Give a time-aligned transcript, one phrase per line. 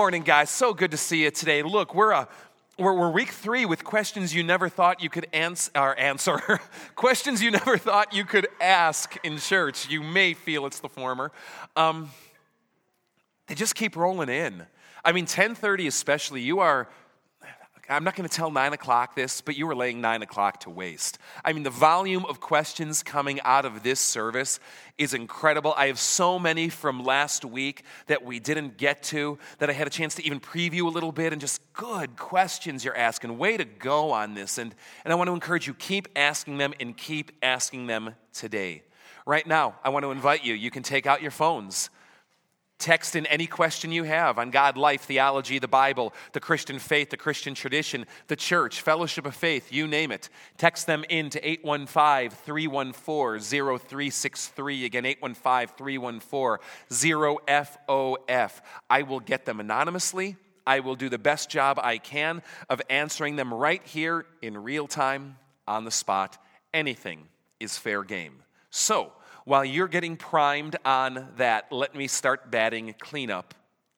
[0.00, 0.48] morning, guys.
[0.48, 1.62] So good to see you today.
[1.62, 2.26] Look, we're a
[2.78, 6.58] we're, we're week three with questions you never thought you could ans- or answer.
[6.94, 9.90] questions you never thought you could ask in church.
[9.90, 11.32] You may feel it's the former.
[11.76, 12.08] Um,
[13.46, 14.64] they just keep rolling in.
[15.04, 16.40] I mean, 10:30 especially.
[16.40, 16.88] You are
[17.90, 20.70] I'm not going to tell nine o'clock this, but you were laying nine o'clock to
[20.70, 21.18] waste.
[21.44, 24.60] I mean, the volume of questions coming out of this service
[24.96, 25.74] is incredible.
[25.76, 29.88] I have so many from last week that we didn't get to that I had
[29.88, 33.36] a chance to even preview a little bit and just good questions you're asking.
[33.36, 34.58] Way to go on this.
[34.58, 34.72] And,
[35.04, 38.84] and I want to encourage you keep asking them and keep asking them today.
[39.26, 40.54] Right now, I want to invite you.
[40.54, 41.90] You can take out your phones.
[42.80, 47.10] Text in any question you have on God, life, theology, the Bible, the Christian faith,
[47.10, 50.30] the Christian tradition, the church, fellowship of faith, you name it.
[50.56, 53.40] Text them in to 815 314
[53.78, 54.86] 0363.
[54.86, 58.60] Again, 815 314 0FOF.
[58.88, 60.36] I will get them anonymously.
[60.66, 64.86] I will do the best job I can of answering them right here in real
[64.86, 65.36] time,
[65.68, 66.38] on the spot.
[66.72, 67.28] Anything
[67.60, 68.42] is fair game.
[68.70, 69.12] So,
[69.50, 73.52] while you're getting primed on that, let me start batting cleanup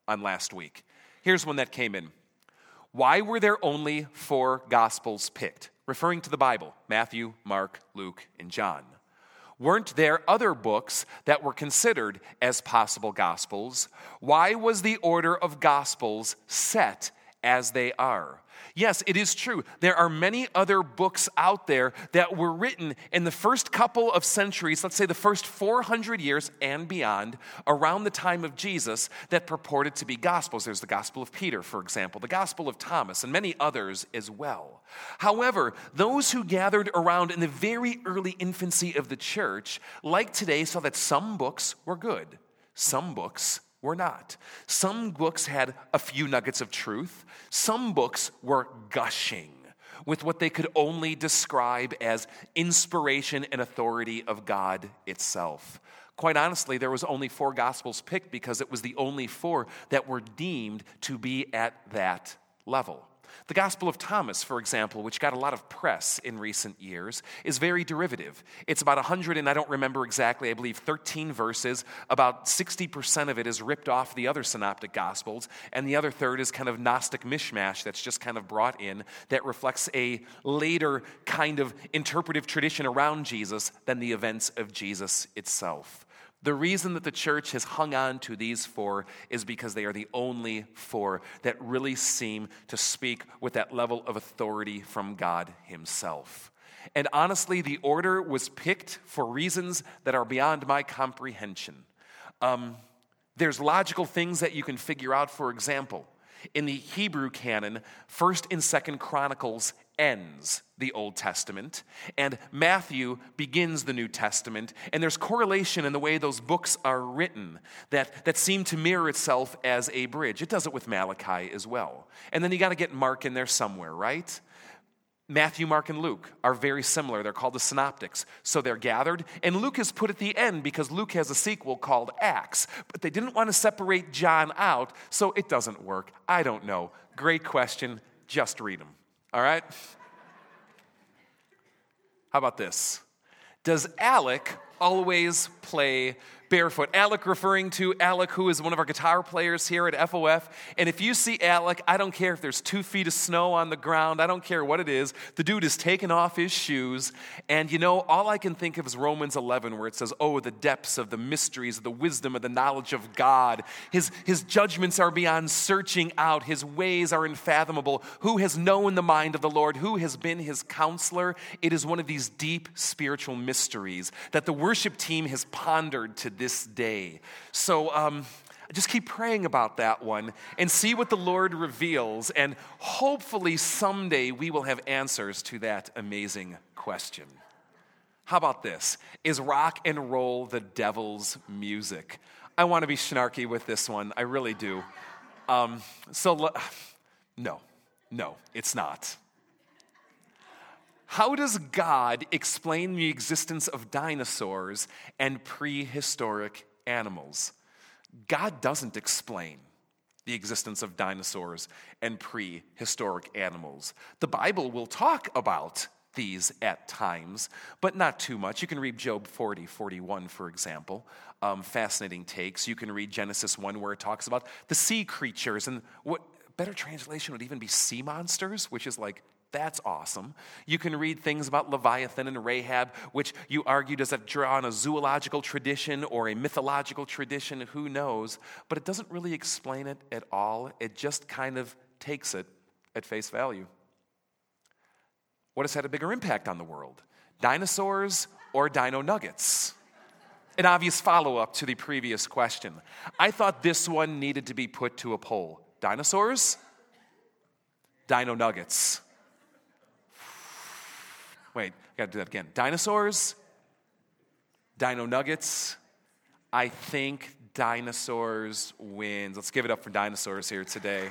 [0.09, 0.83] on last week.
[1.20, 2.09] Here's one that came in.
[2.92, 5.69] Why were there only four gospels picked?
[5.84, 8.83] Referring to the Bible Matthew, Mark, Luke, and John.
[9.59, 13.91] Weren't there other books that were considered as possible gospels?
[14.20, 17.11] Why was the order of gospels set
[17.42, 18.42] as they are?
[18.74, 19.64] Yes, it is true.
[19.80, 24.24] There are many other books out there that were written in the first couple of
[24.24, 29.46] centuries, let's say the first 400 years and beyond, around the time of Jesus, that
[29.46, 30.64] purported to be gospels.
[30.64, 34.30] There's the Gospel of Peter, for example, the Gospel of Thomas, and many others as
[34.30, 34.82] well.
[35.18, 40.64] However, those who gathered around in the very early infancy of the church, like today,
[40.64, 42.38] saw that some books were good,
[42.75, 44.37] some books were not.
[44.66, 49.50] Some books had a few nuggets of truth, some books were gushing
[50.06, 55.81] with what they could only describe as inspiration and authority of God itself.
[56.16, 60.09] Quite honestly, there was only four gospels picked because it was the only four that
[60.09, 63.06] were deemed to be at that level.
[63.48, 67.22] The Gospel of Thomas, for example, which got a lot of press in recent years,
[67.44, 68.43] is very derivative.
[68.66, 71.84] It's about 100, and I don't remember exactly, I believe 13 verses.
[72.09, 76.41] About 60% of it is ripped off the other synoptic Gospels, and the other third
[76.41, 81.03] is kind of Gnostic mishmash that's just kind of brought in that reflects a later
[81.25, 86.06] kind of interpretive tradition around Jesus than the events of Jesus itself.
[86.42, 89.92] The reason that the church has hung on to these four is because they are
[89.92, 95.52] the only four that really seem to speak with that level of authority from God
[95.64, 96.50] Himself.
[96.97, 101.84] And honestly, the order was picked for reasons that are beyond my comprehension.
[102.41, 102.76] Um,
[103.36, 105.31] there's logical things that you can figure out.
[105.31, 106.06] For example,
[106.54, 111.84] in the Hebrew canon, 1st and 2nd Chronicles ends the Old Testament,
[112.18, 117.00] and Matthew begins the New Testament, and there's correlation in the way those books are
[117.00, 120.42] written that, that seem to mirror itself as a bridge.
[120.42, 122.08] It does it with Malachi as well.
[122.32, 124.40] And then you got to get Mark in there somewhere, right?
[125.28, 127.22] Matthew, Mark, and Luke are very similar.
[127.22, 128.26] They're called the synoptics.
[128.42, 131.76] So they're gathered, and Luke is put at the end because Luke has a sequel
[131.76, 132.66] called Acts.
[132.90, 136.10] But they didn't want to separate John out, so it doesn't work.
[136.28, 136.90] I don't know.
[137.14, 138.00] Great question.
[138.26, 138.88] Just read them.
[139.32, 139.65] All right?
[142.31, 143.00] How about this?
[143.65, 146.16] Does Alec always play
[146.52, 146.90] barefoot.
[146.92, 150.50] Alec referring to Alec, who is one of our guitar players here at FOF.
[150.76, 153.70] And if you see Alec, I don't care if there's two feet of snow on
[153.70, 155.14] the ground, I don't care what it is.
[155.36, 157.14] The dude is taking off his shoes.
[157.48, 160.40] And you know, all I can think of is Romans 11, where it says, Oh,
[160.40, 163.62] the depths of the mysteries, the wisdom of the knowledge of God.
[163.90, 168.02] His, his judgments are beyond searching out, his ways are unfathomable.
[168.20, 169.78] Who has known the mind of the Lord?
[169.78, 171.34] Who has been his counselor?
[171.62, 176.42] It is one of these deep spiritual mysteries that the worship team has pondered to
[176.43, 177.21] this day.
[177.53, 178.27] So um,
[178.73, 182.31] just keep praying about that one and see what the Lord reveals.
[182.31, 187.27] And hopefully, someday we will have answers to that amazing question.
[188.25, 188.99] How about this?
[189.23, 192.19] Is rock and roll the devil's music?
[192.59, 194.12] I want to be snarky with this one.
[194.17, 194.83] I really do.
[195.49, 195.81] Um,
[196.11, 196.50] so,
[197.37, 197.61] no,
[198.11, 199.17] no, it's not.
[201.12, 204.88] How does God explain the existence of dinosaurs
[205.19, 207.53] and prehistoric animals?
[208.29, 209.59] God doesn't explain
[210.25, 211.69] the existence of dinosaurs
[212.00, 213.93] and prehistoric animals.
[214.20, 217.50] The Bible will talk about these at times,
[217.82, 218.62] but not too much.
[218.62, 221.06] You can read Job 40, 41, for example.
[221.43, 222.67] Um, fascinating takes.
[222.67, 226.23] You can read Genesis 1, where it talks about the sea creatures, and what
[226.56, 230.34] better translation would even be sea monsters, which is like that's awesome.
[230.66, 234.64] You can read things about Leviathan and Rahab, which you argue does that draw on
[234.64, 238.38] a zoological tradition or a mythological tradition, who knows?
[238.69, 240.70] But it doesn't really explain it at all.
[240.81, 242.46] It just kind of takes it
[242.96, 243.66] at face value.
[245.55, 247.02] What has had a bigger impact on the world?
[247.40, 249.75] Dinosaurs or dino nuggets?
[250.58, 252.75] An obvious follow up to the previous question.
[253.19, 255.60] I thought this one needed to be put to a poll.
[255.81, 256.58] Dinosaurs?
[258.06, 259.00] Dino nuggets.
[261.54, 262.49] Wait, I gotta do that again.
[262.54, 263.34] Dinosaurs?
[264.78, 265.76] Dino nuggets?
[266.52, 269.37] I think dinosaurs wins.
[269.37, 271.10] Let's give it up for dinosaurs here today.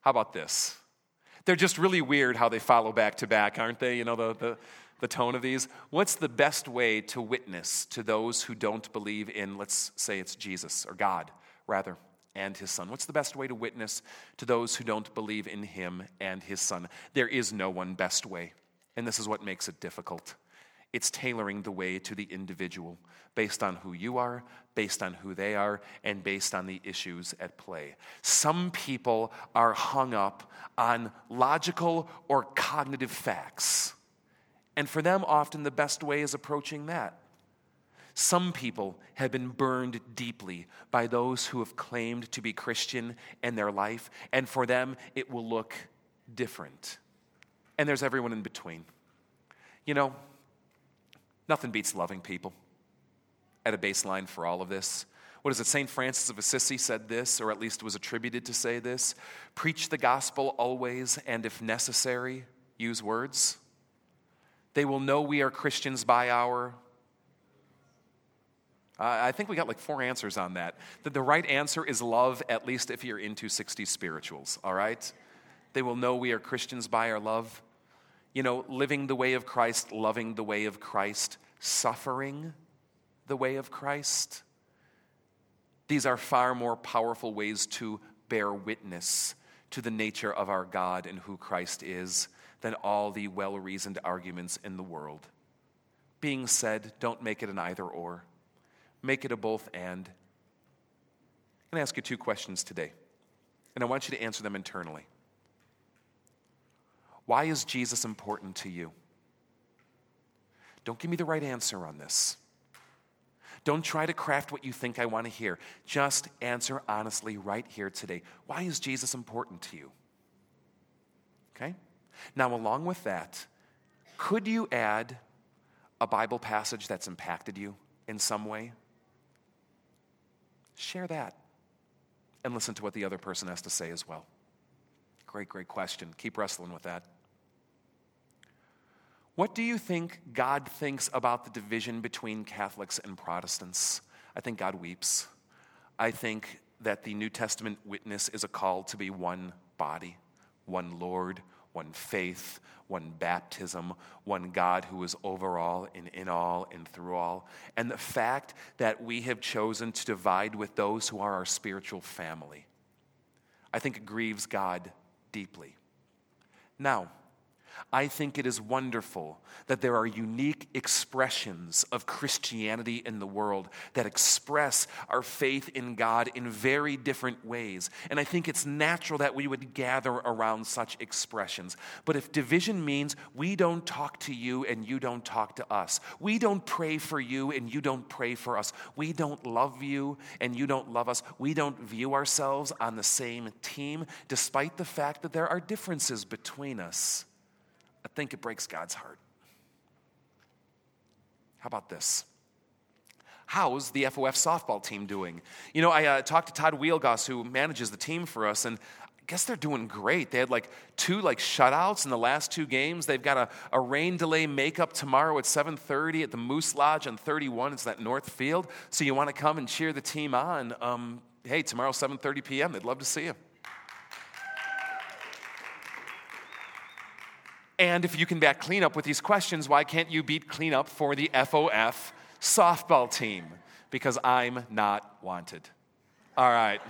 [0.00, 0.76] How about this?
[1.44, 3.96] They're just really weird how they follow back to back, aren't they?
[3.96, 4.58] You know, the, the,
[5.00, 5.68] the tone of these.
[5.90, 10.34] What's the best way to witness to those who don't believe in, let's say it's
[10.34, 11.30] Jesus or God,
[11.66, 11.96] rather,
[12.34, 12.90] and his son?
[12.90, 14.02] What's the best way to witness
[14.38, 16.88] to those who don't believe in him and his son?
[17.12, 18.52] There is no one best way,
[18.96, 20.34] and this is what makes it difficult.
[20.92, 22.98] It's tailoring the way to the individual
[23.34, 24.44] based on who you are,
[24.76, 27.96] based on who they are, and based on the issues at play.
[28.22, 33.94] Some people are hung up on logical or cognitive facts.
[34.76, 37.18] And for them, often the best way is approaching that.
[38.14, 43.56] Some people have been burned deeply by those who have claimed to be Christian in
[43.56, 45.74] their life, and for them, it will look
[46.32, 46.98] different.
[47.76, 48.84] And there's everyone in between.
[49.84, 50.14] You know,
[51.48, 52.52] Nothing beats loving people
[53.66, 55.06] at a baseline for all of this.
[55.42, 55.66] What is it?
[55.66, 55.90] St.
[55.90, 59.14] Francis of Assisi said this, or at least was attributed to say this
[59.54, 62.46] Preach the gospel always, and if necessary,
[62.78, 63.58] use words.
[64.72, 66.74] They will know we are Christians by our.
[68.98, 70.76] I think we got like four answers on that.
[71.02, 75.12] That the right answer is love, at least if you're into 60s spirituals, all right?
[75.72, 77.62] They will know we are Christians by our love
[78.34, 82.52] you know, living the way of Christ, loving the way of Christ, suffering
[83.28, 84.42] the way of Christ.
[85.86, 89.36] These are far more powerful ways to bear witness
[89.70, 92.28] to the nature of our God and who Christ is
[92.60, 95.26] than all the well reasoned arguments in the world.
[96.20, 98.24] Being said, don't make it an either or,
[99.04, 100.08] make it a both and.
[100.08, 102.92] I'm going to ask you two questions today,
[103.74, 105.06] and I want you to answer them internally.
[107.26, 108.92] Why is Jesus important to you?
[110.84, 112.36] Don't give me the right answer on this.
[113.64, 115.58] Don't try to craft what you think I want to hear.
[115.86, 118.22] Just answer honestly right here today.
[118.46, 119.90] Why is Jesus important to you?
[121.56, 121.74] Okay?
[122.36, 123.46] Now, along with that,
[124.18, 125.16] could you add
[126.00, 127.74] a Bible passage that's impacted you
[128.06, 128.72] in some way?
[130.76, 131.36] Share that
[132.44, 134.26] and listen to what the other person has to say as well.
[135.26, 136.14] Great, great question.
[136.16, 137.04] Keep wrestling with that.
[139.34, 144.00] What do you think God thinks about the division between Catholics and Protestants?
[144.36, 145.26] I think God weeps.
[145.98, 150.16] I think that the New Testament witness is a call to be one body,
[150.66, 151.42] one Lord,
[151.74, 153.92] one faith, one baptism,
[154.24, 157.46] one God who is over all and in all and through all.
[157.76, 162.00] And the fact that we have chosen to divide with those who are our spiritual
[162.00, 162.66] family,
[163.72, 164.90] I think grieves God
[165.32, 165.76] deeply.
[166.78, 167.10] Now,
[167.92, 173.68] I think it is wonderful that there are unique expressions of Christianity in the world
[173.94, 177.90] that express our faith in God in very different ways.
[178.10, 181.76] And I think it's natural that we would gather around such expressions.
[182.04, 186.00] But if division means we don't talk to you and you don't talk to us,
[186.20, 190.18] we don't pray for you and you don't pray for us, we don't love you
[190.40, 194.84] and you don't love us, we don't view ourselves on the same team, despite the
[194.84, 197.24] fact that there are differences between us
[198.04, 199.18] I think it breaks God's heart.
[201.58, 202.24] How about this?
[203.46, 205.40] How's the FOF softball team doing?
[205.72, 208.78] You know, I uh, talked to Todd Wheelgoss, who manages the team for us, and
[209.00, 210.30] I guess they're doing great.
[210.30, 213.06] They had like two like shutouts in the last two games.
[213.06, 217.16] They've got a, a rain delay makeup tomorrow at 7:30 at the Moose Lodge on
[217.16, 217.72] 31.
[217.72, 218.66] It's that North Field.
[218.90, 220.74] So you want to come and cheer the team on?
[220.80, 222.72] Um, hey, tomorrow 7:30 p.m.
[222.72, 223.34] They'd love to see you.
[227.78, 231.16] And if you can back cleanup with these questions, why can't you beat cleanup for
[231.16, 233.46] the FOF softball team?
[233.90, 235.68] Because I'm not wanted.
[236.36, 236.80] All right.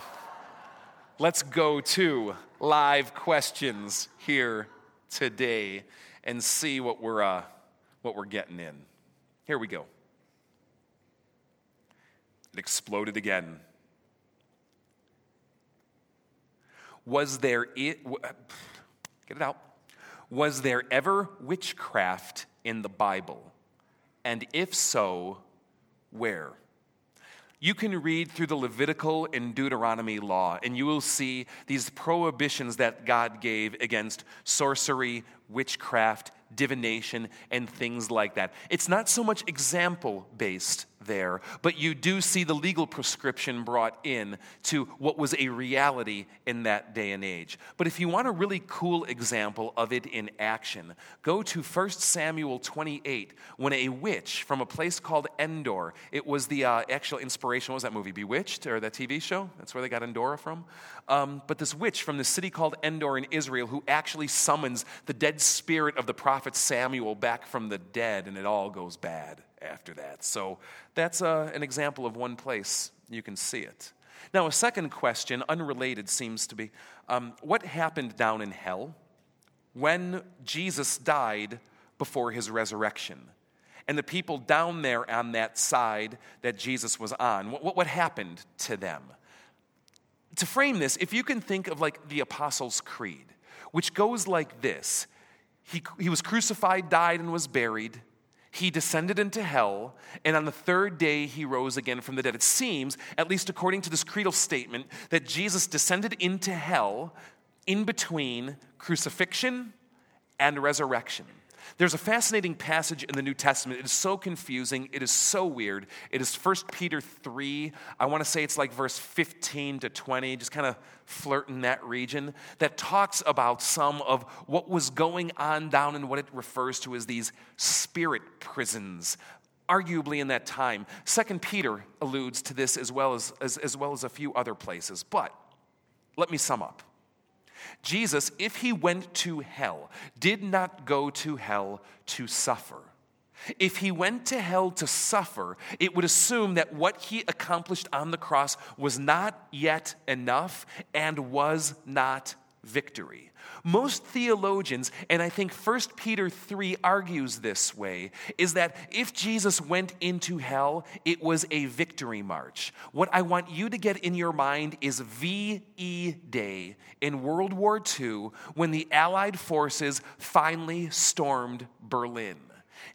[1.19, 4.69] Let's go to live questions here
[5.11, 5.85] today
[6.23, 7.43] and see what we're, uh,
[8.03, 8.75] what we're getting in.
[9.45, 9.87] Here we go.
[12.53, 13.61] It exploded again.
[17.07, 18.05] Was there it
[19.27, 19.64] get it out?
[20.35, 23.53] Was there ever witchcraft in the Bible?
[24.25, 25.39] And if so,
[26.11, 26.51] where?
[27.61, 32.79] You can read through the Levitical and Deuteronomy law, and you will see these prohibitions
[32.79, 38.53] that God gave against sorcery, witchcraft, divination, and things like that.
[38.71, 43.99] It's not so much example based there, but you do see the legal prescription brought
[44.05, 47.59] in to what was a reality in that day and age.
[47.77, 51.91] But if you want a really cool example of it in action, go to 1
[51.91, 57.19] Samuel 28 when a witch from a place called Endor, it was the uh, actual
[57.19, 59.51] inspiration, what was that movie, Bewitched, or that TV show?
[59.59, 60.65] That's where they got Endora from.
[61.09, 65.13] Um, but this witch from the city called Endor in Israel who actually summons the
[65.13, 69.43] dead spirit of the prophet Samuel back from the dead, and it all goes bad
[69.63, 70.25] after that.
[70.25, 70.59] So
[70.95, 73.93] that's uh, an example of one place you can see it.
[74.33, 76.71] Now, a second question, unrelated, seems to be
[77.09, 78.95] um, what happened down in hell
[79.75, 81.61] when Jesus died
[81.99, 83.19] before his resurrection?
[83.87, 88.45] And the people down there on that side that Jesus was on, what, what happened
[88.59, 89.03] to them?
[90.37, 93.27] To frame this, if you can think of like the Apostles' Creed,
[93.73, 95.07] which goes like this
[95.65, 98.01] he, he was crucified, died, and was buried.
[98.51, 102.37] He descended into hell, and on the third day he rose again from the dead.
[102.37, 107.15] It seems, at least according to this creedal statement, that Jesus descended into hell
[107.67, 109.73] in between crucifixion
[110.39, 111.27] and resurrection.
[111.79, 113.81] There's a fascinating passage in the New Testament.
[113.81, 114.89] It is so confusing.
[114.93, 115.87] It is so weird.
[116.11, 117.73] It is 1 Peter 3.
[117.99, 121.63] I want to say it's like verse 15 to 20, just kind of flirt in
[121.63, 126.27] that region, that talks about some of what was going on down in what it
[126.33, 129.17] refers to as these spirit prisons
[129.69, 130.87] arguably in that time.
[131.05, 134.55] Second Peter alludes to this as well as, as, as well as a few other
[134.55, 135.03] places.
[135.03, 135.35] But
[136.17, 136.83] let me sum up.
[137.83, 142.81] Jesus, if he went to hell, did not go to hell to suffer.
[143.59, 148.11] If he went to hell to suffer, it would assume that what he accomplished on
[148.11, 153.31] the cross was not yet enough and was not victory.
[153.63, 159.61] Most theologians, and I think 1 Peter 3 argues this way, is that if Jesus
[159.61, 162.73] went into hell, it was a victory march.
[162.93, 167.83] What I want you to get in your mind is VE Day in World War
[168.01, 172.37] II when the Allied forces finally stormed Berlin.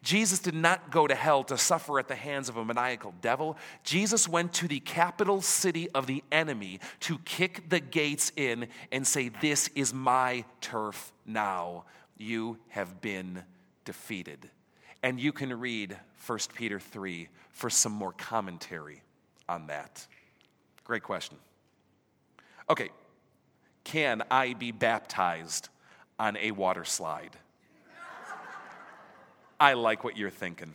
[0.02, 3.58] Jesus did not go to hell to suffer at the hands of a maniacal devil.
[3.84, 9.06] Jesus went to the capital city of the enemy to kick the gates in and
[9.06, 11.86] say, This is my turf now.
[12.18, 13.44] You have been
[13.86, 14.50] defeated.
[15.02, 19.02] And you can read 1 Peter 3 for some more commentary
[19.48, 20.06] on that.
[20.84, 21.38] Great question.
[22.70, 22.90] Okay,
[23.84, 25.70] can I be baptized
[26.20, 27.36] on a water slide?
[29.60, 30.74] I like what you're thinking.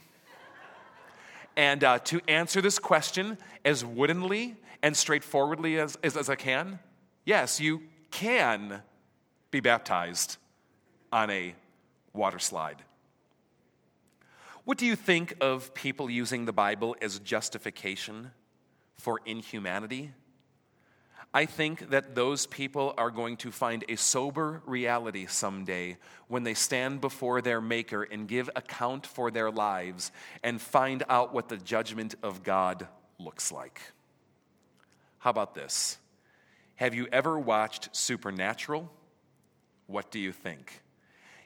[1.57, 6.79] And uh, to answer this question as woodenly and straightforwardly as, as, as I can,
[7.25, 8.83] yes, you can
[9.50, 10.37] be baptized
[11.12, 11.55] on a
[12.12, 12.83] water slide.
[14.64, 18.31] What do you think of people using the Bible as justification
[18.99, 20.12] for inhumanity?
[21.37, 25.97] I think that those people are going to find a sober reality someday
[26.29, 30.12] when they stand before their Maker and give account for their lives
[30.45, 32.87] and find out what the judgment of God
[33.19, 33.81] looks like.
[35.19, 35.99] How about this?
[36.76, 38.88] Have you ever watched Supernatural?
[39.88, 40.83] What do you think?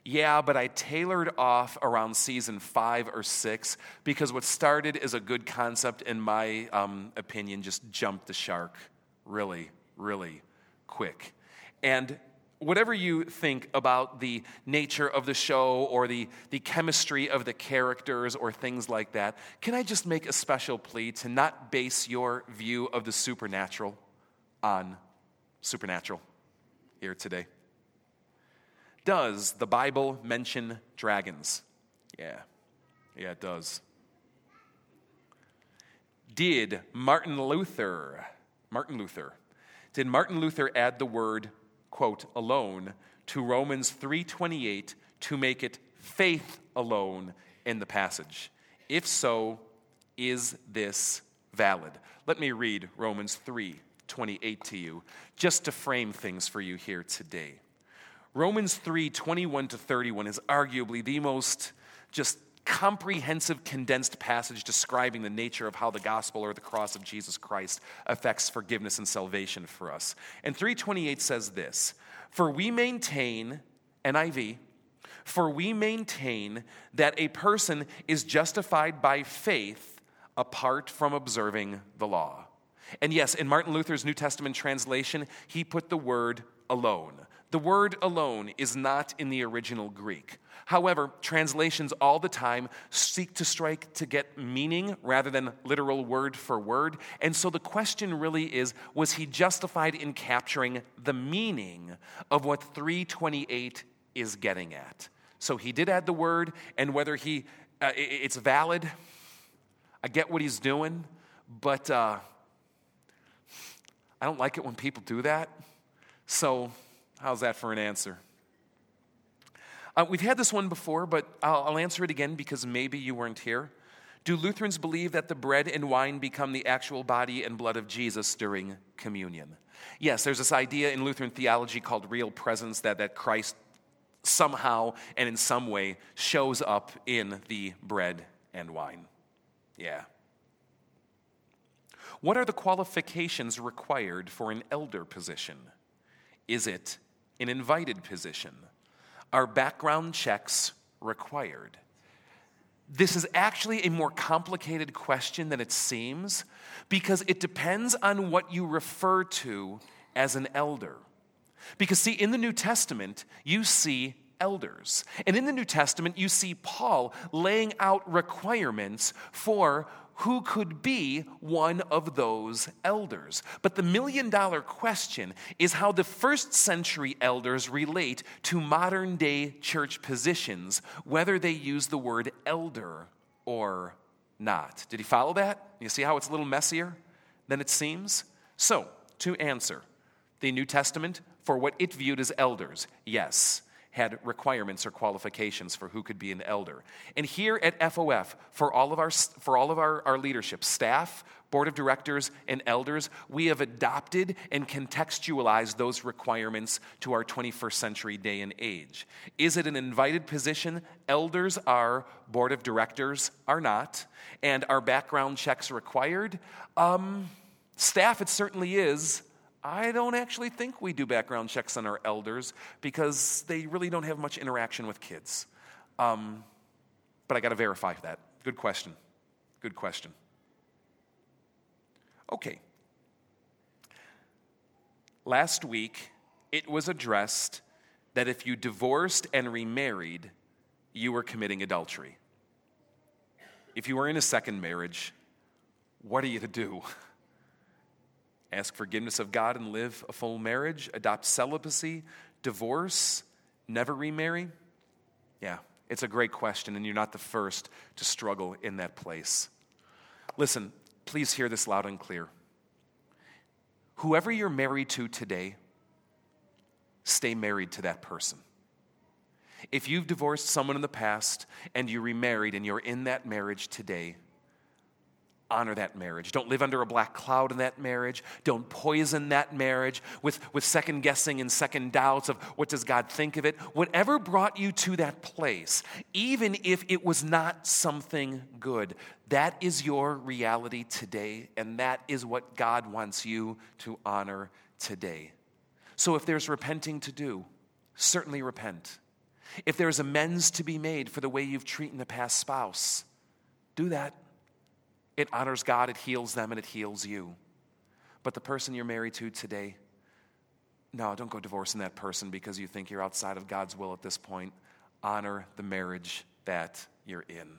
[0.04, 5.20] Yeah, but I tailored off around season five or six because what started as a
[5.20, 8.76] good concept, in my um, opinion, just jumped the shark,
[9.24, 10.40] really really
[10.86, 11.34] quick.
[11.82, 12.18] And
[12.58, 17.52] whatever you think about the nature of the show or the, the chemistry of the
[17.52, 22.08] characters or things like that, can I just make a special plea to not base
[22.08, 23.96] your view of the supernatural
[24.62, 24.96] on
[25.60, 26.20] supernatural
[27.00, 27.46] here today?
[29.04, 31.62] Does the Bible mention dragons?
[32.18, 32.40] Yeah,
[33.16, 33.80] yeah, it does.
[36.34, 38.26] Did Martin Luther,
[38.70, 39.32] Martin Luther,
[39.98, 41.50] did Martin Luther add the word,
[41.90, 42.94] quote, alone
[43.26, 48.52] to Romans 3:28 to make it faith alone in the passage?
[48.88, 49.58] If so,
[50.16, 51.90] is this valid?
[52.28, 55.02] Let me read Romans 3 28 to you,
[55.34, 57.58] just to frame things for you here today.
[58.34, 61.72] Romans 3 21 to 31 is arguably the most
[62.12, 67.02] just comprehensive, condensed passage describing the nature of how the gospel or the cross of
[67.02, 70.14] Jesus Christ affects forgiveness and salvation for us.
[70.44, 71.94] And 328 says this
[72.30, 73.62] For we maintain,
[74.04, 74.58] NIV,
[75.24, 80.00] for we maintain that a person is justified by faith
[80.36, 82.44] apart from observing the law.
[83.00, 87.14] And yes, in Martin Luther's New Testament translation, he put the word alone.
[87.50, 90.38] The word alone is not in the original Greek.
[90.66, 96.36] However, translations all the time seek to strike to get meaning rather than literal word
[96.36, 96.98] for word.
[97.22, 101.96] And so the question really is was he justified in capturing the meaning
[102.30, 105.08] of what 328 is getting at?
[105.38, 107.46] So he did add the word, and whether he
[107.80, 108.90] uh, it's valid,
[110.02, 111.04] I get what he's doing,
[111.60, 112.18] but uh,
[114.20, 115.48] I don't like it when people do that.
[116.26, 116.72] So,
[117.20, 118.18] how's that for an answer?
[119.96, 123.14] Uh, we've had this one before, but I'll, I'll answer it again because maybe you
[123.14, 123.70] weren't here.
[124.24, 127.88] Do Lutherans believe that the bread and wine become the actual body and blood of
[127.88, 129.56] Jesus during communion?
[129.98, 133.56] Yes, there's this idea in Lutheran theology called real presence that, that Christ
[134.22, 139.06] somehow and in some way shows up in the bread and wine.
[139.76, 140.02] Yeah.
[142.20, 145.56] What are the qualifications required for an elder position?
[146.46, 146.98] Is it
[147.40, 148.54] an invited position?
[149.32, 151.76] Are background checks required?
[152.90, 156.44] This is actually a more complicated question than it seems
[156.88, 159.78] because it depends on what you refer to
[160.16, 160.96] as an elder.
[161.76, 165.04] Because, see, in the New Testament, you see elders.
[165.26, 169.86] And in the New Testament, you see Paul laying out requirements for
[170.18, 173.42] who could be one of those elders.
[173.62, 179.54] But the million dollar question is how the first century elders relate to modern day
[179.60, 183.06] church positions, whether they use the word elder
[183.44, 183.94] or
[184.40, 184.86] not.
[184.88, 185.74] Did he follow that?
[185.80, 186.96] You see how it's a little messier
[187.46, 188.24] than it seems?
[188.56, 188.88] So,
[189.20, 189.82] to answer,
[190.40, 195.88] the New Testament, for what it viewed as elders, yes had requirements or qualifications for
[195.88, 196.84] who could be an elder.
[197.16, 201.24] And here at FOF, for all of our, for all of our, our leadership, staff,
[201.50, 207.72] board of directors, and elders, we have adopted and contextualized those requirements to our 21st
[207.72, 209.06] century day and age.
[209.38, 210.82] Is it an invited position?
[211.08, 214.04] Elders are, board of directors are not.
[214.42, 216.38] And are background checks required?
[216.76, 217.28] Um,
[217.76, 219.22] staff, it certainly is.
[219.62, 224.04] I don't actually think we do background checks on our elders because they really don't
[224.04, 225.46] have much interaction with kids.
[225.98, 226.44] Um,
[227.26, 228.20] but I got to verify that.
[228.44, 228.94] Good question.
[229.60, 230.12] Good question.
[232.32, 232.60] Okay.
[235.24, 236.10] Last week,
[236.52, 237.60] it was addressed
[238.14, 240.30] that if you divorced and remarried,
[240.92, 242.16] you were committing adultery.
[243.74, 245.12] If you were in a second marriage,
[246.02, 246.82] what are you to do?
[248.52, 252.02] ask forgiveness of God and live a full marriage, adopt celibacy,
[252.42, 253.22] divorce,
[253.66, 254.48] never remarry?
[255.40, 255.58] Yeah,
[255.88, 259.48] it's a great question, and you're not the first to struggle in that place.
[260.36, 260.72] Listen,
[261.04, 262.28] please hear this loud and clear.
[263.96, 265.56] Whoever you're married to today,
[267.04, 268.38] stay married to that person.
[269.72, 273.68] If you've divorced someone in the past and you remarried and you're in that marriage
[273.68, 274.16] today,
[275.50, 276.32] honor that marriage.
[276.32, 278.22] Don't live under a black cloud in that marriage.
[278.44, 283.08] Don't poison that marriage with, with second guessing and second doubts of what does God
[283.08, 283.56] think of it.
[283.72, 285.82] Whatever brought you to that place,
[286.12, 288.94] even if it was not something good,
[289.30, 295.32] that is your reality today, and that is what God wants you to honor today.
[295.96, 297.44] So if there's repenting to do,
[297.96, 298.98] certainly repent.
[299.66, 303.04] If there's amends to be made for the way you've treated the past spouse,
[303.76, 304.14] do that.
[305.18, 307.34] It honors God, it heals them, and it heals you.
[308.22, 309.74] But the person you're married to today,
[310.92, 314.00] no, don't go divorcing that person because you think you're outside of God's will at
[314.00, 314.52] this point.
[315.02, 317.58] Honor the marriage that you're in.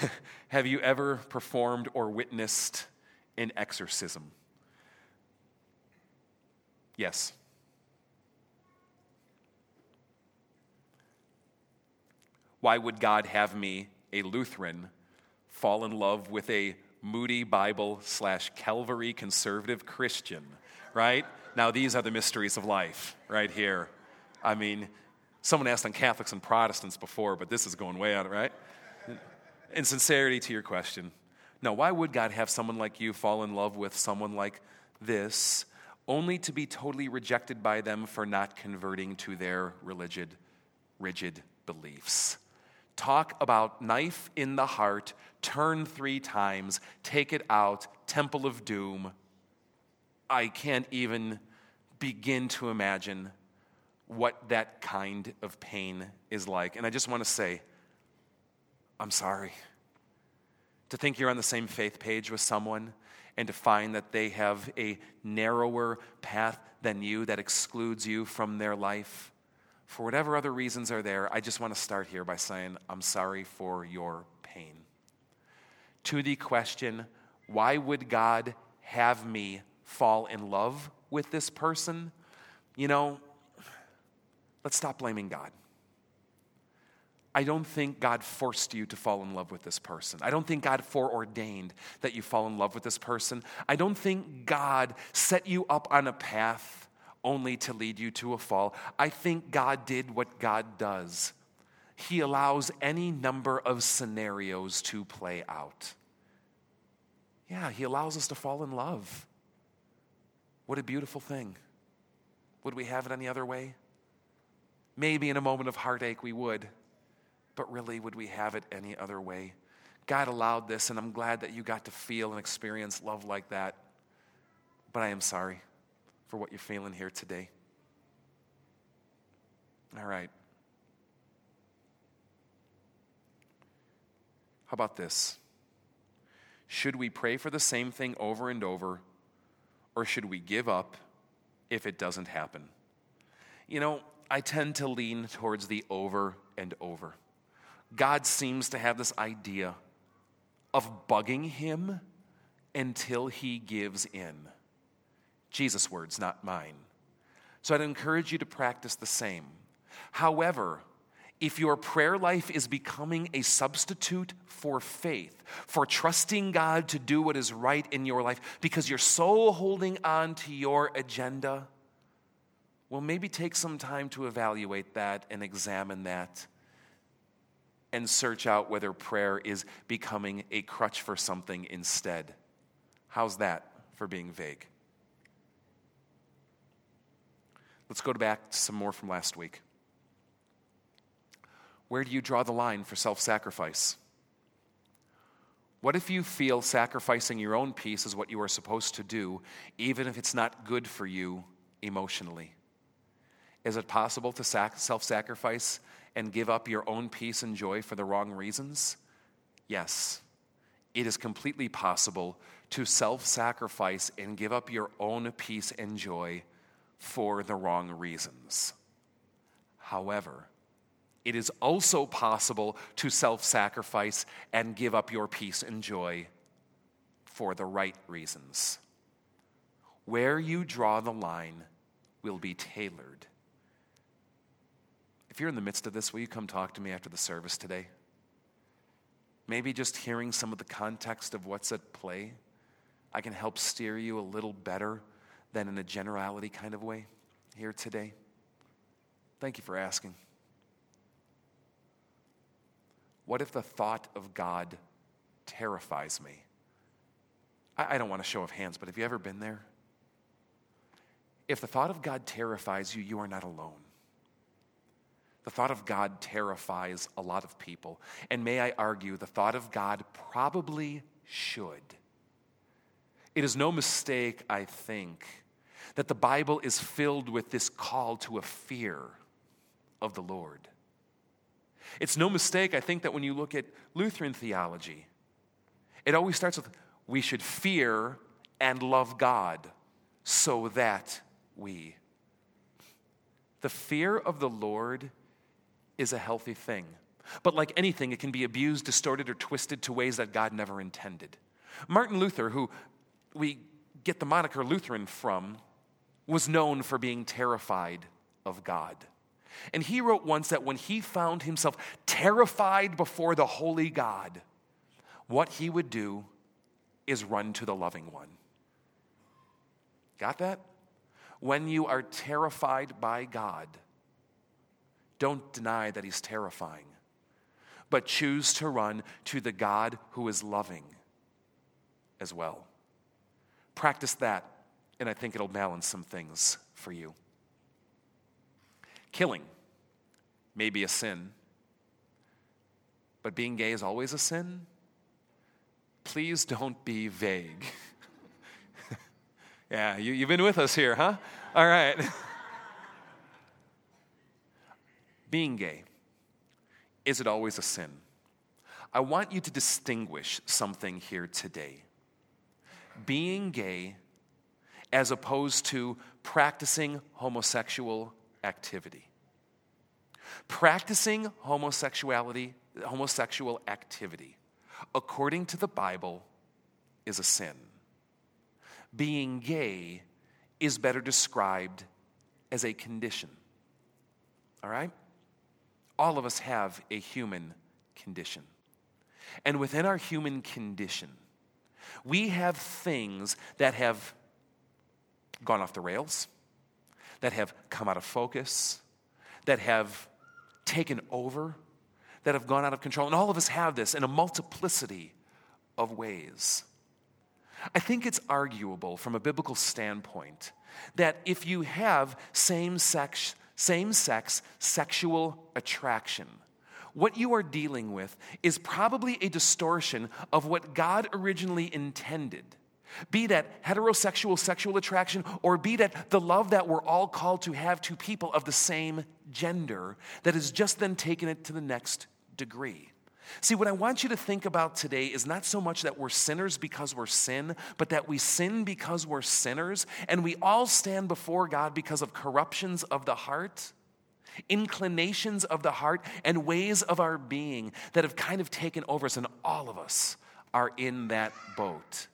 [0.48, 2.86] Have you ever performed or witnessed
[3.36, 4.30] an exorcism?
[6.96, 7.34] Yes.
[12.66, 14.88] Why would God have me, a Lutheran,
[15.50, 20.44] fall in love with a Moody Bible slash Calvary conservative Christian,
[20.92, 21.24] right?
[21.54, 23.88] Now, these are the mysteries of life right here.
[24.42, 24.88] I mean,
[25.42, 28.50] someone asked on Catholics and Protestants before, but this is going way out, right?
[29.72, 31.12] in sincerity to your question,
[31.62, 34.60] no, why would God have someone like you fall in love with someone like
[35.00, 35.66] this,
[36.08, 40.34] only to be totally rejected by them for not converting to their rigid,
[40.98, 42.38] rigid beliefs?
[42.96, 49.12] Talk about knife in the heart, turn three times, take it out, temple of doom.
[50.28, 51.38] I can't even
[51.98, 53.30] begin to imagine
[54.06, 56.76] what that kind of pain is like.
[56.76, 57.60] And I just want to say,
[58.98, 59.52] I'm sorry.
[60.90, 62.92] To think you're on the same faith page with someone
[63.36, 68.58] and to find that they have a narrower path than you that excludes you from
[68.58, 69.32] their life.
[69.86, 73.00] For whatever other reasons are there, I just want to start here by saying, I'm
[73.00, 74.72] sorry for your pain.
[76.04, 77.06] To the question,
[77.46, 82.10] why would God have me fall in love with this person?
[82.76, 83.20] You know,
[84.64, 85.50] let's stop blaming God.
[87.32, 90.20] I don't think God forced you to fall in love with this person.
[90.22, 93.44] I don't think God foreordained that you fall in love with this person.
[93.68, 96.85] I don't think God set you up on a path
[97.26, 98.74] only to lead you to a fall.
[98.98, 101.34] I think God did what God does.
[101.96, 105.92] He allows any number of scenarios to play out.
[107.50, 109.26] Yeah, He allows us to fall in love.
[110.64, 111.56] What a beautiful thing.
[112.64, 113.74] Would we have it any other way?
[114.96, 116.66] Maybe in a moment of heartache we would
[117.56, 119.54] but really, would we have it any other way?
[120.06, 123.48] God allowed this, and I'm glad that you got to feel and experience love like
[123.48, 123.74] that.
[124.92, 125.62] But I am sorry
[126.28, 127.48] for what you're feeling here today.
[129.98, 130.30] All right.
[134.66, 135.38] How about this?
[136.66, 139.00] Should we pray for the same thing over and over,
[139.94, 140.96] or should we give up
[141.70, 142.64] if it doesn't happen?
[143.68, 147.14] You know, I tend to lean towards the over and over.
[147.94, 149.74] God seems to have this idea
[150.74, 152.00] of bugging him
[152.74, 154.48] until he gives in.
[155.50, 156.74] Jesus' words, not mine.
[157.62, 159.44] So I'd encourage you to practice the same.
[160.12, 160.80] However,
[161.40, 167.20] if your prayer life is becoming a substitute for faith, for trusting God to do
[167.20, 171.66] what is right in your life because you're so holding on to your agenda,
[172.88, 176.46] well, maybe take some time to evaluate that and examine that
[177.92, 182.34] and search out whether prayer is becoming a crutch for something instead.
[183.08, 184.66] How's that for being vague?
[187.88, 189.60] Let's go back to some more from last week.
[191.88, 193.96] Where do you draw the line for self sacrifice?
[195.80, 199.42] What if you feel sacrificing your own peace is what you are supposed to do,
[199.78, 201.44] even if it's not good for you
[201.80, 202.52] emotionally?
[203.62, 205.78] Is it possible to sac- self sacrifice
[206.16, 208.96] and give up your own peace and joy for the wrong reasons?
[209.68, 210.22] Yes,
[210.94, 212.36] it is completely possible
[212.70, 216.42] to self sacrifice and give up your own peace and joy
[216.98, 218.72] for the wrong reasons.
[219.78, 220.48] However,
[221.24, 226.28] it is also possible to self sacrifice and give up your peace and joy
[227.24, 228.78] for the right reasons.
[230.04, 231.64] Where you draw the line
[232.22, 233.26] will be tailored
[235.36, 237.18] if you're in the midst of this, will you come talk to me after the
[237.18, 237.88] service today?
[239.46, 242.32] Maybe just hearing some of the context of what's at play,
[243.12, 245.02] I can help steer you a little better
[245.56, 247.06] than in a generality kind of way
[247.56, 248.12] here today.
[249.40, 250.14] Thank you for asking.
[253.24, 254.76] What if the thought of God
[255.46, 256.42] terrifies me?
[257.78, 259.62] I, I don't want to show of hands, but have you ever been there?
[261.48, 263.80] If the thought of God terrifies you, you are not alone.
[265.44, 267.98] The thought of God terrifies a lot of people.
[268.30, 271.80] And may I argue, the thought of God probably should.
[273.34, 275.24] It is no mistake, I think,
[275.96, 279.00] that the Bible is filled with this call to a fear
[280.00, 280.68] of the Lord.
[282.00, 285.06] It's no mistake, I think, that when you look at Lutheran theology,
[286.04, 286.68] it always starts with
[287.06, 288.18] we should fear
[288.60, 289.68] and love God
[290.24, 291.20] so that
[291.56, 291.96] we.
[293.60, 295.10] The fear of the Lord
[295.98, 296.84] is a healthy thing.
[297.42, 300.80] But like anything, it can be abused, distorted, or twisted to ways that God never
[300.80, 301.36] intended.
[301.88, 302.70] Martin Luther, who
[303.34, 303.58] we
[304.04, 305.58] get the moniker Lutheran from,
[306.26, 308.06] was known for being terrified
[308.44, 308.96] of God.
[309.72, 314.42] And he wrote once that when he found himself terrified before the holy God,
[315.28, 316.24] what he would do
[317.06, 318.28] is run to the loving one.
[320.18, 320.60] Got that?
[321.40, 323.68] When you are terrified by God,
[325.18, 326.86] don't deny that he's terrifying.
[327.90, 330.84] but choose to run to the God who is loving
[332.20, 332.66] as well.
[333.74, 334.44] Practice that,
[334.98, 337.14] and I think it'll balance some things for you.
[339.12, 339.42] Killing
[340.54, 341.30] may be a sin,
[343.22, 344.62] but being gay is always a sin.
[346.04, 347.64] Please don't be vague.
[349.70, 351.16] yeah, you, you've been with us here, huh?
[351.54, 351.98] All right.
[355.30, 355.82] being gay,
[357.04, 357.90] is it always a sin?
[358.92, 361.82] I want you to distinguish something here today.
[363.04, 363.96] Being gay
[364.92, 368.12] as opposed to practicing homosexual
[368.44, 369.08] activity.
[370.48, 374.36] Practicing homosexuality, homosexual activity,
[374.94, 376.24] according to the Bible,
[377.04, 377.54] is a sin.
[378.94, 380.02] Being gay
[380.60, 381.84] is better described
[382.50, 383.28] as a condition.
[384.62, 384.90] All right?
[385.98, 387.54] All of us have a human
[387.94, 388.42] condition.
[389.44, 391.08] And within our human condition,
[392.04, 394.14] we have things that have
[395.44, 396.28] gone off the rails,
[397.20, 398.80] that have come out of focus,
[399.46, 400.08] that have
[400.64, 401.54] taken over,
[402.24, 403.06] that have gone out of control.
[403.06, 405.12] And all of us have this in a multiplicity
[405.78, 406.64] of ways.
[407.74, 410.52] I think it's arguable from a biblical standpoint
[410.96, 416.26] that if you have same sex, same sex sexual attraction,
[416.92, 422.44] what you are dealing with is probably a distortion of what God originally intended.
[423.10, 427.52] Be that heterosexual sexual attraction, or be that the love that we're all called to
[427.52, 431.60] have to people of the same gender that has just then taken it to the
[431.60, 432.90] next degree.
[433.40, 436.08] See, what I want you to think about today is not so much that we're
[436.08, 441.08] sinners because we're sin, but that we sin because we're sinners, and we all stand
[441.08, 443.72] before God because of corruptions of the heart
[444.48, 449.06] inclinations of the heart, and ways of our being that have kind of taken over
[449.06, 450.16] us, and all of us
[450.52, 452.06] are in that boat.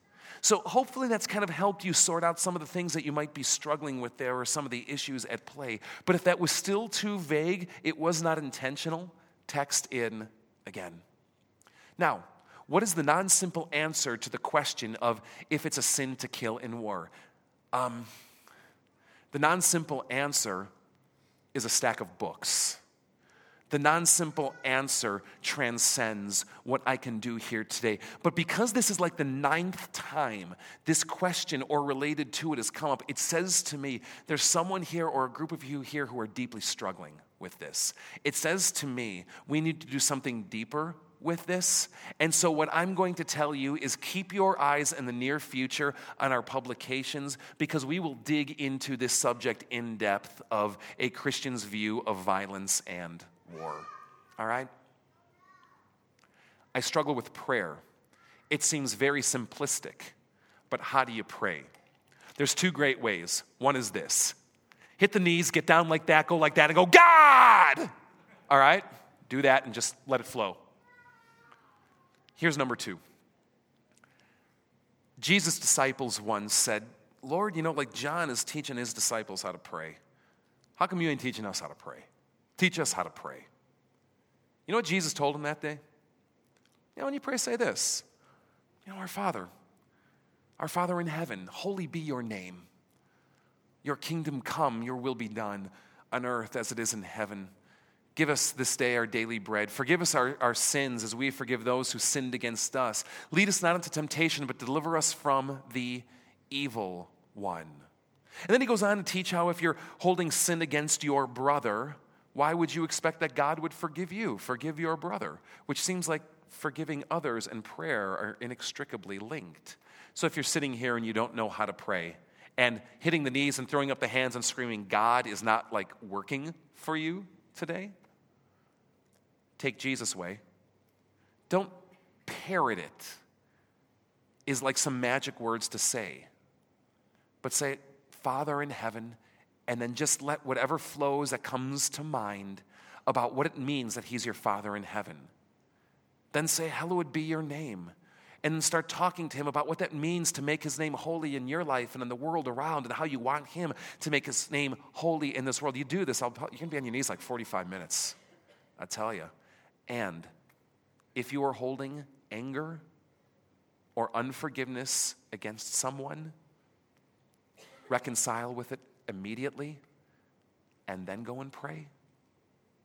[0.43, 3.13] So, hopefully, that's kind of helped you sort out some of the things that you
[3.13, 5.79] might be struggling with there or some of the issues at play.
[6.05, 9.13] But if that was still too vague, it was not intentional,
[9.47, 10.27] text in
[10.67, 11.01] again.
[11.97, 12.25] Now,
[12.67, 16.27] what is the non simple answer to the question of if it's a sin to
[16.29, 17.11] kill in war?
[17.73, 18.07] Um,
[19.31, 20.67] the non simple answer
[21.55, 22.79] is a stack of books.
[23.73, 28.01] The non simple answer transcends what I can do here today.
[28.23, 30.55] But because this is like the ninth time
[30.85, 34.83] this question or related to it has come up, it says to me there's someone
[34.83, 37.95] here or a group of you here who are deeply struggling with this.
[38.25, 41.89] It says to me we need to do something deeper with this.
[42.21, 45.41] And so, what I'm going to tell you is keep your eyes in the near
[45.41, 51.09] future on our publications because we will dig into this subject in depth of a
[51.09, 53.75] Christian's view of violence and war.
[54.39, 54.69] All right?
[56.75, 57.77] I struggle with prayer.
[58.51, 60.13] It seems very simplistic,
[60.71, 61.63] but how do you pray?
[62.37, 63.43] There's two great ways.
[63.59, 64.35] One is this
[64.97, 67.91] hit the knees, get down like that, go like that, and go, God!
[68.49, 68.85] All right?
[69.29, 70.57] Do that and just let it flow.
[72.37, 72.99] Here's number two
[75.19, 76.85] Jesus' disciples once said,
[77.23, 79.97] Lord, you know, like John is teaching his disciples how to pray.
[80.75, 82.05] How come you ain't teaching us how to pray?
[82.63, 83.45] Teach us how to pray.
[84.69, 85.81] You know what Jesus told him that day?
[86.95, 88.05] You know, when you pray, say this
[88.87, 89.49] You know, our Father,
[90.61, 92.63] our Father in heaven, holy be your name.
[93.83, 95.71] Your kingdom come, your will be done
[96.13, 97.49] on earth as it is in heaven.
[98.15, 99.69] Give us this day our daily bread.
[99.69, 103.03] Forgive us our, our sins as we forgive those who sinned against us.
[103.33, 106.05] Lead us not into temptation, but deliver us from the
[106.49, 107.67] evil one.
[108.43, 111.97] And then he goes on to teach how if you're holding sin against your brother,
[112.35, 114.39] why would you expect that God would forgive you?
[114.39, 119.77] Forgive your brother, which seems like forgiving others and prayer are inextricably linked.
[120.15, 122.17] So if you're sitting here and you don't know how to pray,
[122.57, 125.91] and hitting the knees and throwing up the hands and screaming, God is not like
[126.03, 127.91] working for you today,
[129.59, 130.41] take Jesus' way.
[131.49, 131.71] Don't
[132.27, 133.15] parrot it,
[134.47, 136.27] is like some magic words to say.
[137.41, 137.79] But say,
[138.11, 139.17] Father in heaven,
[139.73, 142.61] and then just let whatever flows that comes to mind
[143.07, 145.17] about what it means that He's your Father in heaven.
[146.33, 147.91] Then say, Hallowed be your name.
[148.45, 151.49] And start talking to him about what that means to make his name holy in
[151.49, 154.51] your life and in the world around, and how you want him to make his
[154.51, 155.75] name holy in this world.
[155.75, 158.15] You do this, I'll, you can be on your knees like 45 minutes.
[158.79, 159.25] I tell you.
[159.89, 160.27] And
[161.15, 162.81] if you are holding anger
[163.95, 166.35] or unforgiveness against someone,
[167.89, 169.79] reconcile with it immediately
[170.89, 171.87] and then go and pray.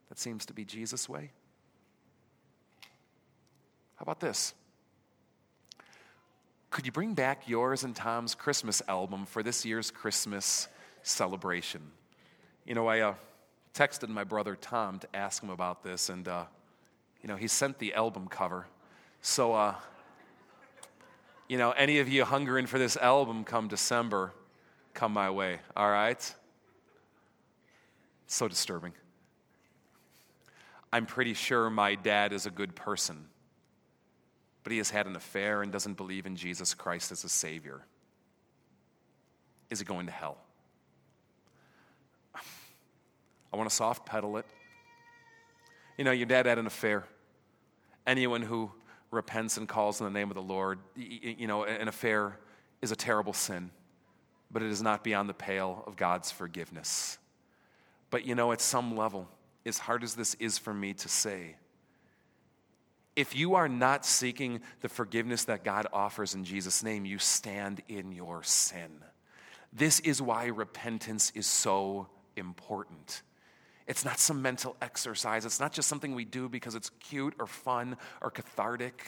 [0.09, 1.31] That seems to be Jesus' way.
[3.95, 4.53] How about this?
[6.69, 10.67] Could you bring back yours and Tom's Christmas album for this year's Christmas
[11.01, 11.81] celebration?
[12.65, 13.13] You know, I uh,
[13.73, 16.43] texted my brother Tom to ask him about this, and, uh,
[17.21, 18.67] you know, he sent the album cover.
[19.21, 19.75] So, uh,
[21.47, 24.33] you know, any of you hungering for this album come December,
[24.97, 26.35] come my way, all right?
[28.25, 28.93] So disturbing.
[30.91, 33.27] I'm pretty sure my dad is a good person,
[34.63, 37.85] but he has had an affair and doesn't believe in Jesus Christ as a Savior.
[39.69, 40.39] Is he going to hell?
[43.53, 44.47] I want to soft pedal it.
[45.95, 47.05] You know, your dad had an affair.
[48.07, 48.71] Anyone who
[49.11, 52.39] repents and calls in the name of the Lord, you know, an affair
[52.81, 53.69] is a terrible sin,
[54.51, 57.17] but it is not beyond the pale of God's forgiveness.
[58.09, 59.27] But you know, at some level,
[59.65, 61.55] as hard as this is for me to say,
[63.15, 67.81] if you are not seeking the forgiveness that God offers in Jesus' name, you stand
[67.89, 69.03] in your sin.
[69.73, 73.23] This is why repentance is so important.
[73.87, 75.45] It's not some mental exercise.
[75.45, 79.03] It's not just something we do because it's cute or fun or cathartic.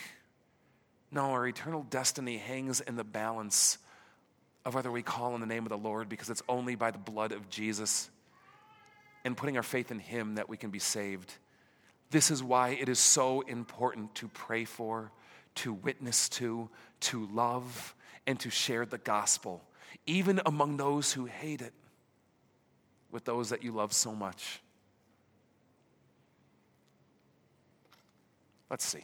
[1.12, 3.78] No, our eternal destiny hangs in the balance
[4.70, 7.00] of whether we call on the name of the Lord because it's only by the
[7.00, 8.10] blood of Jesus
[9.26, 11.34] and putting our faith in Him that we can be saved.
[12.12, 15.12] This is why it is so important to pray for,
[15.56, 16.70] to witness to,
[17.02, 17.96] to love,
[18.28, 19.64] and to share the gospel,
[20.06, 21.74] even among those who hate it,
[23.12, 24.62] with those that you love so much.
[28.70, 29.04] Let's see.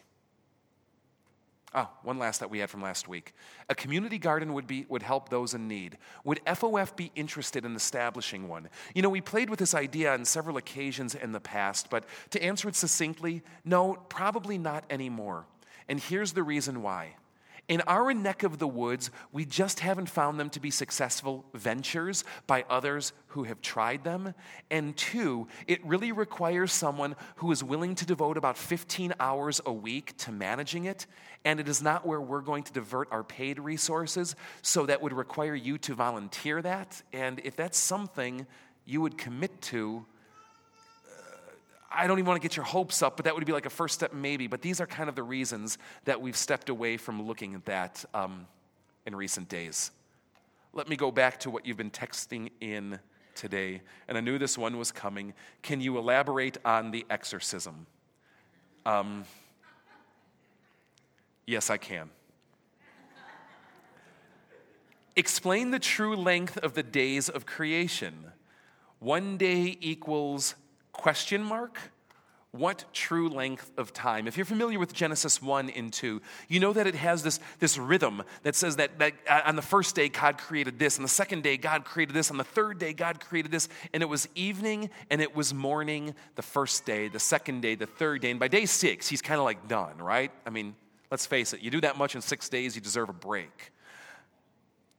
[1.78, 3.34] Oh, one last that we had from last week.
[3.70, 5.98] A community garden would, be, would help those in need.
[6.24, 8.70] Would FOF be interested in establishing one?
[8.94, 12.42] You know, we played with this idea on several occasions in the past, but to
[12.42, 15.48] answer it succinctly, no, probably not anymore.
[15.90, 17.16] And here's the reason why.
[17.68, 22.24] In our neck of the woods, we just haven't found them to be successful ventures
[22.46, 24.36] by others who have tried them.
[24.70, 29.74] And two, it really requires someone who is willing to devote about 15 hours a
[29.74, 31.08] week to managing it.
[31.44, 34.36] And it is not where we're going to divert our paid resources.
[34.62, 37.02] So that would require you to volunteer that.
[37.14, 38.46] And if that's something
[38.86, 40.06] you would commit to,
[41.96, 43.70] I don't even want to get your hopes up, but that would be like a
[43.70, 44.48] first step, maybe.
[44.48, 48.06] But these are kind of the reasons that we've stepped away from looking at that
[48.14, 48.48] um,
[49.06, 49.92] in recent days.
[50.74, 53.00] Let me go back to what you've been texting in
[53.36, 53.82] today.
[54.08, 55.34] And I knew this one was coming.
[55.62, 57.86] Can you elaborate on the exorcism?
[58.86, 59.26] Um,
[61.46, 62.10] yes, I can.
[65.16, 68.32] Explain the true length of the days of creation.
[69.00, 70.56] One day equals
[70.98, 71.80] question mark?
[72.56, 74.28] What true length of time?
[74.28, 77.78] If you're familiar with genesis 1 and 2 you know that it has this, this
[77.78, 81.10] rhythm that says that, that uh, on the first day god created this on the
[81.10, 84.30] second day god created this on the third day god created this and it was
[84.36, 88.40] evening and it was morning the first day the second day the third day and
[88.40, 90.32] by day six he's kind of like done right?
[90.46, 90.76] I mean
[91.12, 93.74] let's face it you do that much in six days you deserve a break.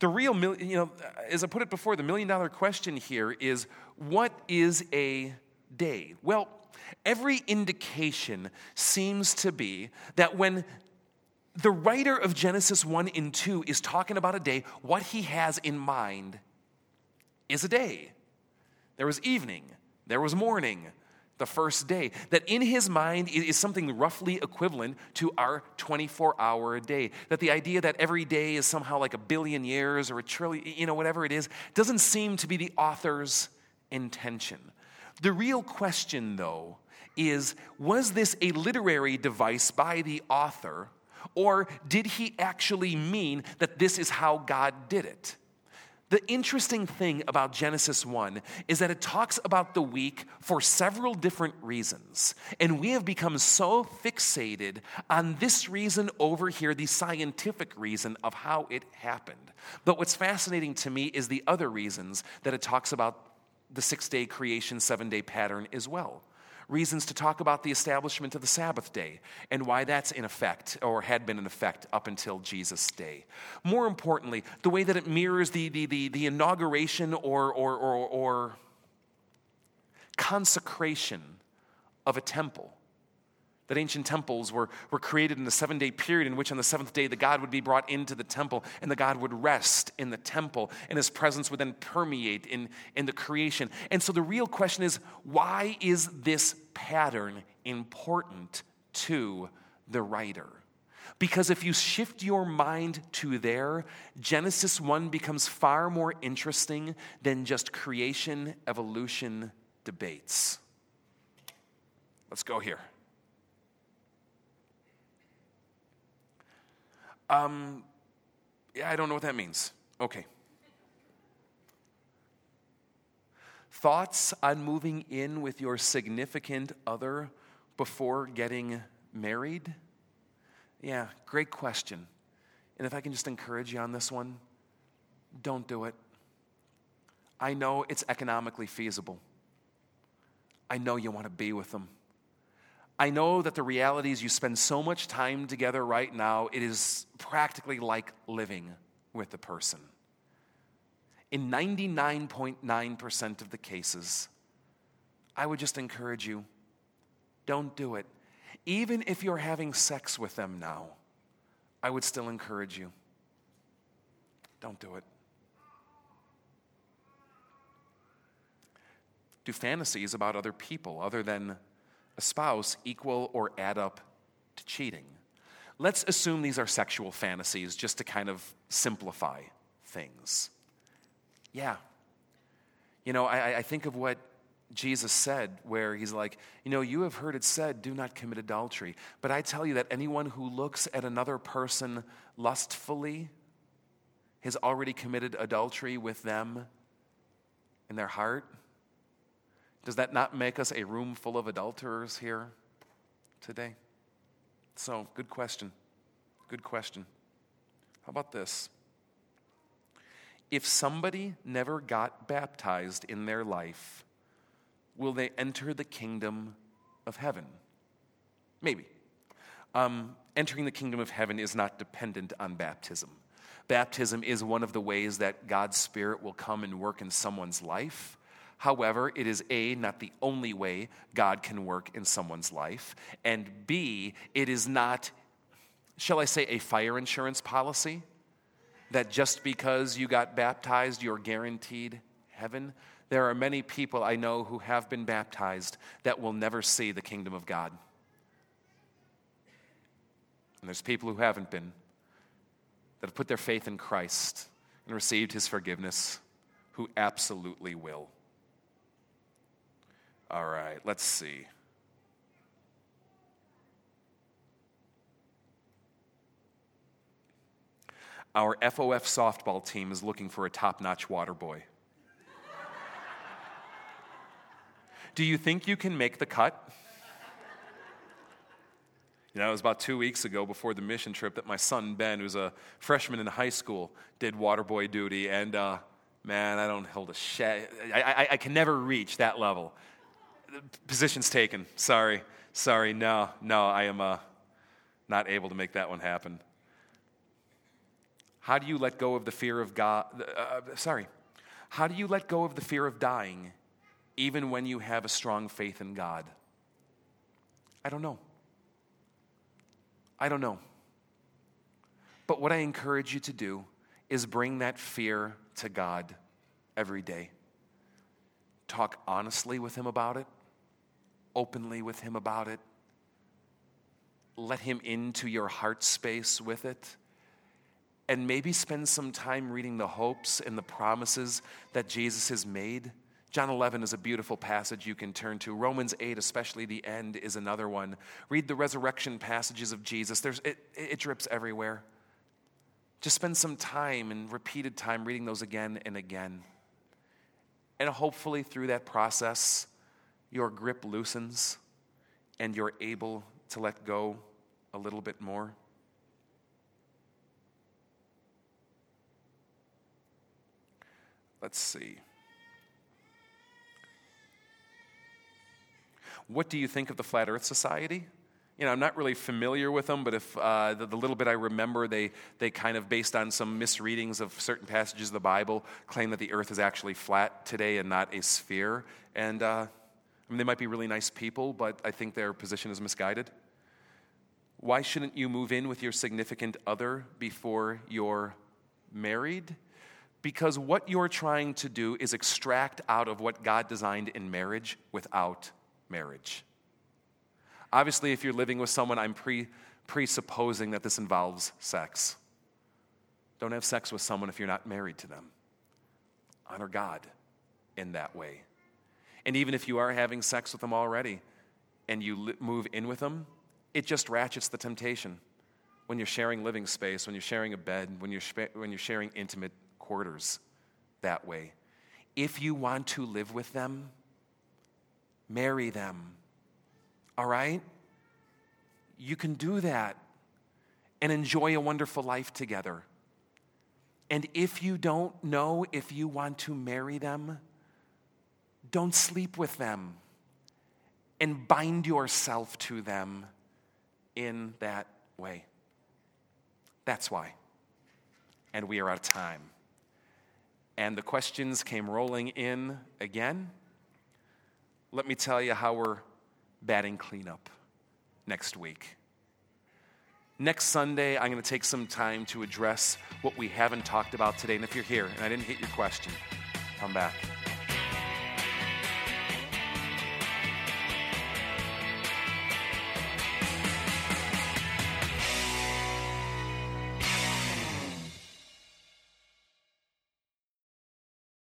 [0.01, 0.91] The real you know
[1.31, 5.35] as i put it before the million dollar question here is what is a
[5.75, 6.15] day?
[6.23, 6.49] Well,
[7.05, 10.65] every indication seems to be that when
[11.55, 15.59] the writer of Genesis 1 and 2 is talking about a day, what he has
[15.59, 16.39] in mind
[17.49, 18.13] is a day.
[18.97, 19.65] There was evening,
[20.07, 20.87] there was morning,
[21.39, 22.13] the first day.
[22.31, 27.11] That in his mind is something roughly equivalent to our 24 hour day.
[27.29, 30.65] That the idea that every day is somehow like a billion years or a trillion,
[30.67, 33.49] you know, whatever it is, doesn't seem to be the author's
[33.91, 34.59] intention.
[35.23, 36.79] The real question, though,
[37.17, 40.89] is was this a literary device by the author,
[41.35, 45.37] or did he actually mean that this is how God did it?
[46.09, 51.15] The interesting thing about Genesis 1 is that it talks about the week for several
[51.15, 52.37] different reasons.
[52.61, 54.77] And we have become so fixated
[55.11, 59.53] on this reason over here, the scientific reason of how it happened.
[59.85, 63.26] But what's fascinating to me is the other reasons that it talks about
[63.77, 66.23] the six day creation, seven day pattern as well.
[66.69, 69.21] Reasons to talk about the establishment of the Sabbath day
[69.53, 73.25] and why that's in effect or had been in effect up until Jesus' day.
[73.63, 77.95] More importantly, the way that it mirrors the, the, the, the inauguration or, or, or,
[78.09, 78.57] or
[80.17, 81.23] consecration
[82.05, 82.76] of a temple
[83.69, 86.63] that ancient temples were, were created in the seven day period in which on the
[86.63, 89.93] seventh day the God would be brought into the temple and the God would rest
[89.99, 93.71] in the temple and his presence would then permeate in, in the creation.
[93.91, 98.63] And so the real question is why is this pattern important
[98.93, 99.49] to
[99.89, 100.49] the writer?
[101.19, 103.87] Because if you shift your mind to there,
[104.21, 109.51] Genesis 1 becomes far more interesting than just creation evolution
[109.85, 110.59] debates.
[112.31, 112.81] Let's go here.
[117.29, 117.83] Um,
[118.75, 119.73] yeah, I don't know what that means.
[120.01, 120.27] Okay.
[123.73, 127.31] Thoughts on moving in with your significant other
[127.77, 129.75] before getting married?
[130.81, 132.07] Yeah, great question.
[132.79, 134.39] And if I can just encourage you on this one,
[135.43, 135.95] don't do it.
[137.39, 139.19] I know it's economically feasible.
[140.71, 141.89] I know you want to be with them.
[142.99, 146.63] I know that the reality is you spend so much time together right now, it
[146.63, 148.73] is practically like living
[149.13, 149.81] with the person.
[151.31, 154.29] In 99.9% of the cases,
[155.37, 156.45] I would just encourage you
[157.45, 158.07] don't do it.
[158.65, 160.89] Even if you're having sex with them now,
[161.83, 162.93] I would still encourage you
[164.61, 165.05] don't do it.
[169.45, 171.57] Do fantasies about other people, other than
[172.17, 174.01] a spouse equal or add up
[174.57, 175.05] to cheating?
[175.79, 179.43] Let's assume these are sexual fantasies just to kind of simplify
[179.85, 180.51] things.
[181.53, 181.77] Yeah.
[183.05, 184.19] You know, I, I think of what
[184.73, 188.39] Jesus said, where he's like, You know, you have heard it said, do not commit
[188.39, 188.97] adultery.
[189.21, 192.03] But I tell you that anyone who looks at another person
[192.37, 193.31] lustfully
[194.41, 196.67] has already committed adultery with them
[197.89, 198.45] in their heart.
[199.87, 202.49] Does that not make us a room full of adulterers here
[203.41, 203.77] today?
[204.75, 205.71] So, good question.
[206.49, 207.07] Good question.
[208.05, 208.69] How about this?
[210.51, 214.05] If somebody never got baptized in their life,
[214.97, 216.57] will they enter the kingdom
[217.07, 217.47] of heaven?
[218.61, 218.87] Maybe.
[219.73, 223.11] Um, entering the kingdom of heaven is not dependent on baptism.
[223.69, 227.63] Baptism is one of the ways that God's Spirit will come and work in someone's
[227.63, 228.19] life.
[228.59, 233.49] However, it is A, not the only way God can work in someone's life, and
[233.67, 235.11] B, it is not,
[235.99, 238.03] shall I say, a fire insurance policy
[238.93, 242.01] that just because you got baptized, you're guaranteed
[242.31, 242.73] heaven.
[243.09, 247.03] There are many people I know who have been baptized that will never see the
[247.03, 247.73] kingdom of God.
[250.61, 251.73] And there's people who haven't been,
[253.01, 254.49] that have put their faith in Christ
[254.87, 256.21] and received his forgiveness,
[256.73, 258.09] who absolutely will.
[260.31, 261.47] All right, let's see.
[268.35, 271.65] Our FOF softball team is looking for a top notch water boy.
[275.15, 276.69] Do you think you can make the cut?
[279.33, 281.95] You know, it was about two weeks ago before the mission trip that my son
[281.95, 285.31] Ben, who's a freshman in high school, did water boy duty.
[285.31, 285.79] And uh,
[286.25, 287.15] man, I don't hold a.
[287.43, 289.73] I, I, I can never reach that level
[290.87, 291.67] position's taken.
[291.77, 292.23] Sorry.
[292.53, 292.93] Sorry.
[292.93, 294.19] No, no, I am uh,
[295.09, 296.41] not able to make that one happen.
[298.41, 300.07] How do you let go of the fear of God?
[300.37, 301.09] Uh, sorry.
[301.69, 303.53] How do you let go of the fear of dying
[304.17, 306.25] even when you have a strong faith in God?
[307.85, 308.19] I don't know.
[310.19, 310.59] I don't know.
[312.27, 313.65] But what I encourage you to do
[314.09, 316.15] is bring that fear to God
[316.77, 317.31] every day.
[318.69, 320.27] Talk honestly with Him about it
[321.37, 322.59] openly with Him about it.
[324.37, 326.97] Let Him into your heart space with it.
[328.09, 332.91] And maybe spend some time reading the hopes and the promises that Jesus has made.
[333.31, 335.55] John 11 is a beautiful passage you can turn to.
[335.55, 337.97] Romans 8, especially the end, is another one.
[338.29, 340.21] Read the resurrection passages of Jesus.
[340.21, 341.83] There's, it, it drips everywhere.
[343.01, 346.43] Just spend some time and repeated time reading those again and again.
[347.79, 349.67] And hopefully, through that process,
[350.37, 351.57] your grip loosens
[352.39, 354.19] and you're able to let go
[354.75, 355.55] a little bit more?
[361.41, 361.97] Let's see.
[366.29, 368.07] What do you think of the Flat Earth Society?
[368.59, 371.29] You know, I'm not really familiar with them, but if uh, the, the, little bit
[371.29, 375.21] I remember, they, they kind of, based on some misreadings of certain passages of the
[375.21, 378.85] Bible, claim that the earth is actually flat today and not a sphere.
[379.15, 379.67] And uh,
[380.29, 383.31] I mean, they might be really nice people, but I think their position is misguided.
[384.59, 388.35] Why shouldn't you move in with your significant other before you're
[388.93, 389.55] married?
[390.23, 394.79] Because what you're trying to do is extract out of what God designed in marriage
[394.91, 395.51] without
[395.89, 396.45] marriage.
[397.73, 399.49] Obviously, if you're living with someone, I'm pre
[399.87, 402.17] presupposing that this involves sex.
[403.39, 405.27] Don't have sex with someone if you're not married to them.
[406.49, 407.07] Honor God
[407.77, 408.43] in that way.
[409.27, 411.21] And even if you are having sex with them already
[411.89, 413.27] and you li- move in with them,
[413.75, 415.19] it just ratchets the temptation
[415.87, 418.23] when you're sharing living space, when you're sharing a bed, when you're,
[418.55, 420.39] when you're sharing intimate quarters
[421.03, 421.53] that way.
[422.15, 423.91] If you want to live with them,
[425.29, 426.15] marry them.
[427.19, 427.61] All right?
[428.97, 429.97] You can do that
[431.03, 432.85] and enjoy a wonderful life together.
[434.09, 437.39] And if you don't know if you want to marry them,
[438.71, 439.95] don't sleep with them
[441.21, 443.27] and bind yourself to them
[444.15, 444.87] in that
[445.17, 445.45] way.
[446.85, 447.35] That's why.
[448.53, 449.43] And we are out of time.
[450.77, 453.51] And the questions came rolling in again.
[454.93, 455.99] Let me tell you how we're
[456.63, 457.49] batting cleanup
[458.27, 458.97] next week.
[460.39, 464.37] Next Sunday, I'm going to take some time to address what we haven't talked about
[464.37, 464.55] today.
[464.57, 466.13] And if you're here and I didn't hit your question,
[466.79, 467.15] come back.